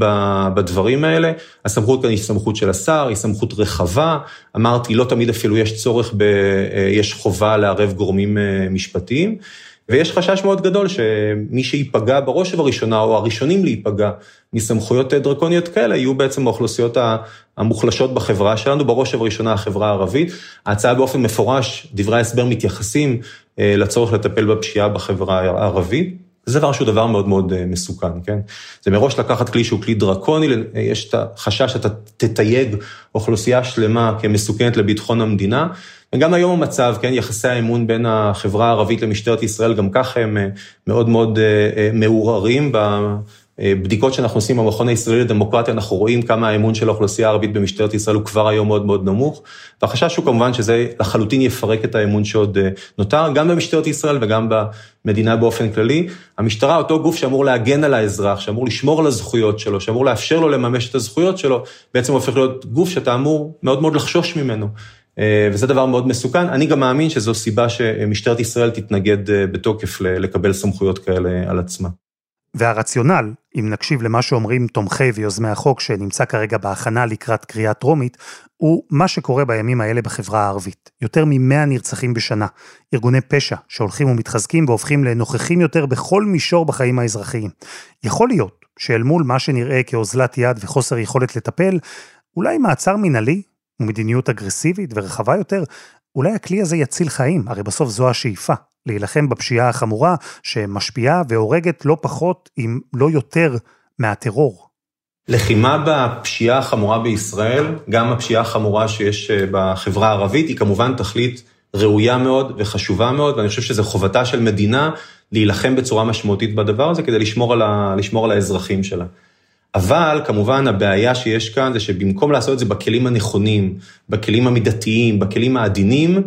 בדברים 0.53 1.03
האלה. 1.03 1.31
הסמכות 1.65 2.01
כאן 2.01 2.09
היא 2.09 2.17
סמכות 2.17 2.55
של 2.55 2.69
השר, 2.69 3.07
היא 3.07 3.15
סמכות 3.15 3.53
רחבה. 3.57 4.17
אמרתי, 4.55 4.95
לא 4.95 5.03
תמיד 5.03 5.29
אפילו 5.29 5.57
יש 5.57 5.83
צורך, 5.83 6.13
ב, 6.17 6.21
אה, 6.21 6.89
יש 6.91 7.13
חובה 7.13 7.57
לערב 7.57 7.93
גורמים 7.93 8.37
אה, 8.37 8.69
משפטיים. 8.69 9.37
ויש 9.89 10.11
חשש 10.11 10.43
מאוד 10.43 10.61
גדול 10.61 10.87
שמי 10.87 11.63
שייפגע 11.63 12.19
בראש 12.19 12.53
ובראשונה, 12.53 12.99
או 12.99 13.15
הראשונים 13.15 13.63
להיפגע 13.63 14.11
מסמכויות 14.53 15.13
דרקוניות 15.13 15.67
כאלה, 15.67 15.97
יהיו 15.97 16.15
בעצם 16.15 16.47
האוכלוסיות 16.47 16.97
המוחלשות 17.57 18.13
בחברה 18.13 18.57
שלנו, 18.57 18.85
בראש 18.85 19.13
ובראשונה 19.13 19.53
החברה 19.53 19.87
הערבית. 19.87 20.31
ההצעה 20.65 20.93
באופן 20.93 21.21
מפורש, 21.21 21.87
דברי 21.93 22.17
ההסבר 22.17 22.45
מתייחסים 22.45 23.21
אה, 23.59 23.73
לצורך 23.77 24.13
לטפל 24.13 24.45
בפשיעה 24.45 24.89
בחברה 24.89 25.39
הערבית. 25.39 26.26
זה 26.47 26.59
דבר 26.59 26.71
שהוא 26.71 26.87
דבר 26.87 27.07
מאוד 27.07 27.27
מאוד 27.27 27.53
אה, 27.53 27.65
מסוכן, 27.65 28.21
כן? 28.25 28.39
זה 28.83 28.91
מראש 28.91 29.19
לקחת 29.19 29.49
כלי 29.49 29.63
שהוא 29.63 29.81
כלי 29.81 29.93
דרקוני, 29.93 30.47
יש 30.73 31.09
את 31.09 31.13
החשש 31.13 31.73
שאתה 31.73 31.89
תתייג 32.17 32.75
אוכלוסייה 33.15 33.63
שלמה 33.63 34.17
כמסוכנת 34.21 34.77
לביטחון 34.77 35.21
המדינה, 35.21 35.67
וגם 36.15 36.33
היום 36.33 36.51
המצב, 36.51 36.95
כן, 37.01 37.13
יחסי 37.13 37.47
האמון 37.47 37.87
בין 37.87 38.05
החברה 38.05 38.67
הערבית 38.67 39.01
למשטרת 39.01 39.43
ישראל, 39.43 39.73
גם 39.73 39.89
ככה 39.89 40.19
הם 40.19 40.37
אה, 40.37 40.47
מאוד 40.87 41.09
מאוד 41.09 41.39
אה, 41.39 41.89
מעורערים 41.93 42.71
בדיקות 43.59 44.13
שאנחנו 44.13 44.37
עושים 44.37 44.57
במכון 44.57 44.87
הישראלי 44.87 45.21
לדמוקרטיה, 45.21 45.73
אנחנו 45.73 45.97
רואים 45.97 46.21
כמה 46.21 46.49
האמון 46.49 46.75
של 46.75 46.87
האוכלוסייה 46.89 47.27
הערבית 47.27 47.53
במשטרת 47.53 47.93
ישראל 47.93 48.15
הוא 48.15 48.25
כבר 48.25 48.47
היום 48.47 48.67
מאוד 48.67 48.85
מאוד 48.85 49.05
נמוך, 49.05 49.41
והחשש 49.81 50.15
הוא 50.15 50.25
כמובן 50.25 50.53
שזה 50.53 50.87
לחלוטין 50.99 51.41
יפרק 51.41 51.85
את 51.85 51.95
האמון 51.95 52.25
שעוד 52.25 52.57
אה, 52.57 52.69
נותר, 52.97 53.33
גם 53.33 53.47
במשטרת 53.47 53.87
ישראל 53.87 54.17
וגם 54.21 54.49
במדינה 55.05 55.35
באופן 55.35 55.71
כללי. 55.71 56.07
המשטרה, 56.37 56.77
אותו 56.77 57.03
גוף 57.03 57.15
שאמור 57.15 57.45
להגן 57.45 57.83
על 57.83 57.93
האזרח, 57.93 58.39
שאמור 58.39 58.65
לשמור 58.65 58.99
על 58.99 59.07
הזכויות 59.07 59.59
שלו, 59.59 59.81
שאמור 59.81 60.05
לאפשר 60.05 60.39
לו 60.39 60.49
לממש 60.49 60.89
את 60.89 60.95
הזכויות 60.95 61.37
שלו, 61.37 61.63
בעצם 61.93 62.13
הופך 62.13 62.35
להיות 62.35 62.65
גוף 62.65 62.89
שאתה 62.89 63.15
אמור 63.15 63.57
מאוד 63.63 63.81
מאוד 63.81 63.95
לחשוש 63.95 64.35
ממנו. 64.35 64.67
אה, 65.19 65.49
וזה 65.53 65.67
דבר 65.67 65.85
מאוד 65.85 66.07
מסוכן. 66.07 66.49
אני 66.49 66.65
גם 66.65 66.79
מאמין 66.79 67.09
שזו 67.09 67.33
סיבה 67.33 67.69
שמשטרת 67.69 68.39
ישראל 68.39 68.69
תתנגד 68.69 69.29
אה, 69.29 69.47
בתוקף 69.47 70.01
לקבל 70.01 70.53
סמכויות 70.53 70.99
כאלה 70.99 71.29
על 71.47 71.59
עצמה. 71.59 71.89
והרציונל, 72.57 73.33
אם 73.59 73.69
נקשיב 73.69 74.01
למה 74.01 74.21
שאומרים 74.21 74.67
תומכי 74.67 75.11
ויוזמי 75.13 75.49
החוק 75.49 75.79
שנמצא 75.79 76.25
כרגע 76.25 76.57
בהכנה 76.57 77.05
לקראת 77.05 77.45
קריאה 77.45 77.73
טרומית, 77.73 78.17
הוא 78.57 78.83
מה 78.91 79.07
שקורה 79.07 79.45
בימים 79.45 79.81
האלה 79.81 80.01
בחברה 80.01 80.43
הערבית. 80.43 80.91
יותר 81.01 81.25
מ-100 81.25 81.65
נרצחים 81.67 82.13
בשנה. 82.13 82.47
ארגוני 82.93 83.21
פשע 83.21 83.55
שהולכים 83.67 84.09
ומתחזקים 84.09 84.65
והופכים 84.67 85.03
לנוכחים 85.03 85.61
יותר 85.61 85.85
בכל 85.85 86.23
מישור 86.23 86.65
בחיים 86.65 86.99
האזרחיים. 86.99 87.49
יכול 88.03 88.29
להיות 88.29 88.65
שאל 88.79 89.03
מול 89.03 89.23
מה 89.23 89.39
שנראה 89.39 89.83
כאוזלת 89.83 90.37
יד 90.37 90.57
וחוסר 90.61 90.97
יכולת 90.97 91.35
לטפל, 91.35 91.79
אולי 92.37 92.57
מעצר 92.57 92.95
מינהלי 92.95 93.41
ומדיניות 93.79 94.29
אגרסיבית 94.29 94.91
ורחבה 94.95 95.35
יותר, 95.35 95.63
אולי 96.15 96.31
הכלי 96.31 96.61
הזה 96.61 96.77
יציל 96.77 97.09
חיים, 97.09 97.47
הרי 97.47 97.63
בסוף 97.63 97.89
זו 97.89 98.09
השאיפה. 98.09 98.53
להילחם 98.87 99.29
בפשיעה 99.29 99.69
החמורה 99.69 100.15
שמשפיעה 100.43 101.21
והורגת 101.29 101.85
לא 101.85 101.97
פחות, 102.01 102.49
אם 102.57 102.79
לא 102.93 103.09
יותר, 103.11 103.55
מהטרור. 103.99 104.67
לחימה 105.27 105.83
בפשיעה 105.87 106.57
החמורה 106.57 106.99
בישראל, 106.99 107.65
גם 107.89 108.11
הפשיעה 108.11 108.41
החמורה 108.41 108.87
שיש 108.87 109.31
אה, 109.31 109.45
בחברה 109.51 110.07
הערבית, 110.07 110.47
היא 110.47 110.57
כמובן 110.57 110.93
תכלית 110.97 111.43
ראויה 111.73 112.17
מאוד 112.17 112.53
וחשובה 112.57 113.11
מאוד, 113.11 113.37
ואני 113.37 113.49
חושב 113.49 113.61
שזו 113.61 113.83
חובתה 113.83 114.25
של 114.25 114.39
מדינה 114.39 114.91
להילחם 115.31 115.75
בצורה 115.75 116.03
משמעותית 116.03 116.55
בדבר 116.55 116.89
הזה 116.89 117.03
כדי 117.03 117.19
לשמור 117.19 117.53
על, 117.53 117.61
ה, 117.61 117.95
לשמור 117.97 118.25
על 118.25 118.31
האזרחים 118.31 118.83
שלה. 118.83 119.05
אבל 119.75 120.21
כמובן 120.25 120.67
הבעיה 120.67 121.15
שיש 121.15 121.49
כאן 121.49 121.73
זה 121.73 121.79
שבמקום 121.79 122.31
לעשות 122.31 122.53
את 122.53 122.59
זה 122.59 122.65
בכלים 122.65 123.07
הנכונים, 123.07 123.73
בכלים 124.09 124.47
המידתיים, 124.47 125.19
בכלים 125.19 125.57
העדינים, 125.57 126.21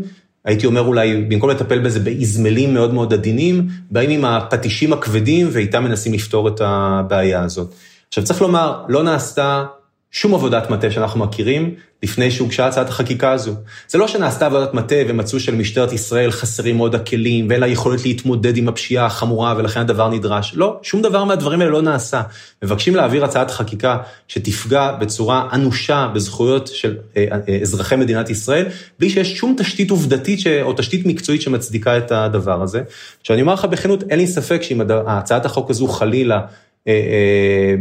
הייתי 0.44 0.66
אומר 0.66 0.80
אולי, 0.80 1.24
במקום 1.28 1.50
לטפל 1.50 1.78
בזה 1.78 2.00
באזמלים 2.00 2.74
מאוד 2.74 2.94
מאוד 2.94 3.12
עדינים, 3.12 3.68
באים 3.90 4.10
עם 4.10 4.24
הפטישים 4.24 4.92
הכבדים 4.92 5.48
ואיתם 5.52 5.84
מנסים 5.84 6.12
לפתור 6.12 6.48
את 6.48 6.60
הבעיה 6.64 7.42
הזאת. 7.42 7.74
עכשיו 8.08 8.24
צריך 8.24 8.42
לומר, 8.42 8.82
לא 8.88 9.02
נעשתה 9.02 9.64
שום 10.12 10.34
עבודת 10.34 10.70
מטה 10.70 10.90
שאנחנו 10.90 11.20
מכירים 11.20 11.74
לפני 12.02 12.30
שהוגשה 12.30 12.66
הצעת 12.66 12.88
החקיקה 12.88 13.32
הזו. 13.32 13.54
זה 13.88 13.98
לא 13.98 14.08
שנעשתה 14.08 14.46
עבודת 14.46 14.74
מטה 14.74 14.94
ומצאו 15.08 15.40
שלמשטרת 15.40 15.92
ישראל 15.92 16.30
חסרים 16.30 16.76
מאוד 16.76 16.94
הכלים 16.94 17.46
ואין 17.50 17.60
לה 17.60 17.66
יכולת 17.66 18.04
להתמודד 18.04 18.56
עם 18.56 18.68
הפשיעה 18.68 19.06
החמורה 19.06 19.54
ולכן 19.58 19.80
הדבר 19.80 20.08
נדרש. 20.08 20.52
לא, 20.54 20.78
שום 20.82 21.02
דבר 21.02 21.24
מהדברים 21.24 21.60
האלה 21.60 21.70
לא 21.70 21.82
נעשה. 21.82 22.22
מבקשים 22.62 22.96
להעביר 22.96 23.24
הצעת 23.24 23.50
חקיקה 23.50 23.98
שתפגע 24.28 24.92
בצורה 24.92 25.48
אנושה 25.52 26.08
בזכויות 26.14 26.66
של 26.66 26.96
אה, 27.16 27.26
אה, 27.48 27.58
אזרחי 27.62 27.96
מדינת 27.96 28.30
ישראל, 28.30 28.66
בלי 28.98 29.10
שיש 29.10 29.36
שום 29.36 29.54
תשתית 29.58 29.90
עובדתית 29.90 30.40
ש... 30.40 30.46
או 30.46 30.72
תשתית 30.72 31.06
מקצועית 31.06 31.42
שמצדיקה 31.42 31.98
את 31.98 32.12
הדבר 32.12 32.62
הזה. 32.62 32.82
עכשיו 33.20 33.40
אומר 33.40 33.54
לך 33.54 33.64
בכנות, 33.64 34.04
אין 34.10 34.18
לי 34.18 34.26
ספק 34.26 34.62
שאם 34.62 34.80
הצעת 35.06 35.44
החוק 35.44 35.70
הזו 35.70 35.88
חלילה 35.88 36.36
אה, 36.36 36.40
אה, 36.40 36.69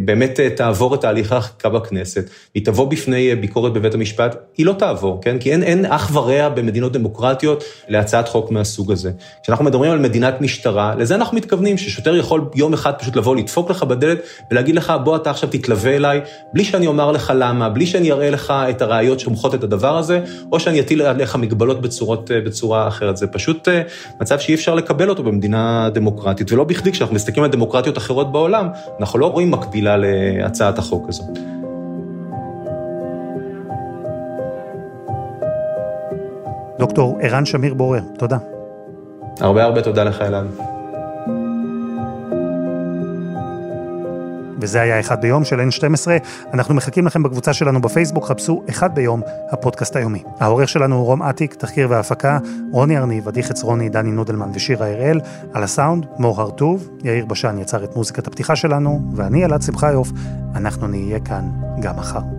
באמת 0.05 0.39
אה, 0.39 0.49
תעבור 0.49 0.95
את 0.95 1.01
תהליך 1.01 1.31
החקיקה 1.31 1.69
בכנסת, 1.69 2.29
היא 2.53 2.65
תבוא 2.65 2.89
בפני 2.89 3.35
ביקורת 3.35 3.73
בבית 3.73 3.93
המשפט, 3.93 4.35
היא 4.57 4.65
לא 4.65 4.73
תעבור, 4.73 5.21
כן? 5.21 5.37
כי 5.39 5.51
אין, 5.51 5.63
אין 5.63 5.85
אח 5.85 6.15
ורע 6.15 6.49
במדינות 6.49 6.93
דמוקרטיות 6.93 7.63
להצעת 7.87 8.27
חוק 8.27 8.51
מהסוג 8.51 8.91
הזה. 8.91 9.11
כשאנחנו 9.43 9.65
מדברים 9.65 9.91
על 9.91 9.99
מדינת 9.99 10.41
משטרה, 10.41 10.95
לזה 10.95 11.15
אנחנו 11.15 11.37
מתכוונים, 11.37 11.77
ששוטר 11.77 12.15
יכול 12.15 12.41
יום 12.55 12.73
אחד 12.73 12.91
פשוט 12.99 13.15
לבוא, 13.15 13.35
לדפוק 13.35 13.69
לך 13.69 13.83
בדלת 13.83 14.19
ולהגיד 14.51 14.75
לך, 14.75 14.93
בוא 15.03 15.15
אתה 15.15 15.29
עכשיו 15.29 15.49
תתלווה 15.49 15.95
אליי, 15.95 16.21
בלי 16.53 16.63
שאני 16.63 16.87
אומר 16.87 17.11
לך 17.11 17.33
למה, 17.35 17.69
בלי 17.69 17.85
שאני 17.85 18.11
אראה 18.11 18.29
לך 18.29 18.53
את 18.69 18.81
הראיות 18.81 19.19
שמוכות 19.19 19.55
את 19.55 19.63
הדבר 19.63 19.97
הזה, 19.97 20.19
או 20.51 20.59
שאני 20.59 20.79
אטיל 20.79 21.01
עליך 21.01 21.35
מגבלות 21.35 21.81
בצורות, 21.81 22.31
בצורה 22.45 22.87
אחרת. 22.87 23.17
זה 23.17 23.27
פשוט 23.27 23.67
מצב 24.21 24.39
שאי 24.39 24.55
אפשר 24.55 24.75
לקבל 24.75 25.09
אותו 25.09 25.23
במדינה 25.23 25.89
דמוקרטית, 25.93 26.51
ולא 26.51 26.63
בכדי, 26.63 26.91
כשאנחנו 26.91 27.15
מסתכלים 27.15 27.43
על 27.43 27.51
דמוקרטיות 27.51 27.97
אחרות 27.97 28.31
בעולם, 28.31 28.69
אנחנו 28.99 29.19
לא 29.19 29.31
רואים 29.31 29.51
מקבילה 29.51 29.95
להצעת 29.97 30.77
החוק 30.77 31.09
הזאת. 31.09 31.37
דוקטור 36.79 37.17
ערן 37.21 37.45
שמיר 37.45 37.73
בורר, 37.73 38.01
תודה. 38.17 38.37
הרבה 39.39 39.63
הרבה 39.63 39.81
תודה 39.81 40.03
לך, 40.03 40.21
אלעד. 40.21 40.78
וזה 44.61 44.81
היה 44.81 44.99
אחד 44.99 45.21
ביום 45.21 45.43
של 45.43 45.59
N12. 45.59 46.07
אנחנו 46.53 46.75
מחכים 46.75 47.05
לכם 47.05 47.23
בקבוצה 47.23 47.53
שלנו 47.53 47.81
בפייסבוק, 47.81 48.25
חפשו 48.25 48.63
אחד 48.69 48.95
ביום, 48.95 49.21
הפודקאסט 49.49 49.95
היומי. 49.95 50.23
העורך 50.39 50.69
שלנו 50.69 50.95
הוא 50.95 51.05
רום 51.05 51.23
אטיק, 51.23 51.53
תחקיר 51.53 51.87
והפקה, 51.89 52.37
רוני 52.71 52.97
ארניב, 52.97 53.27
עדי 53.27 53.43
חצרוני, 53.43 53.89
דני 53.89 54.11
נודלמן 54.11 54.49
ושירה 54.53 54.87
הראל, 54.87 55.19
על 55.53 55.63
הסאונד, 55.63 56.05
מור 56.17 56.41
הרטוב, 56.41 56.89
יאיר 57.03 57.25
בשן 57.25 57.57
יצר 57.57 57.83
את 57.83 57.95
מוזיקת 57.95 58.27
הפתיחה 58.27 58.55
שלנו, 58.55 59.01
ואני 59.13 59.45
אלעד 59.45 59.61
שמחיוף, 59.61 60.11
אנחנו 60.55 60.87
נהיה 60.87 61.19
כאן 61.19 61.49
גם 61.81 61.95
מחר. 61.95 62.38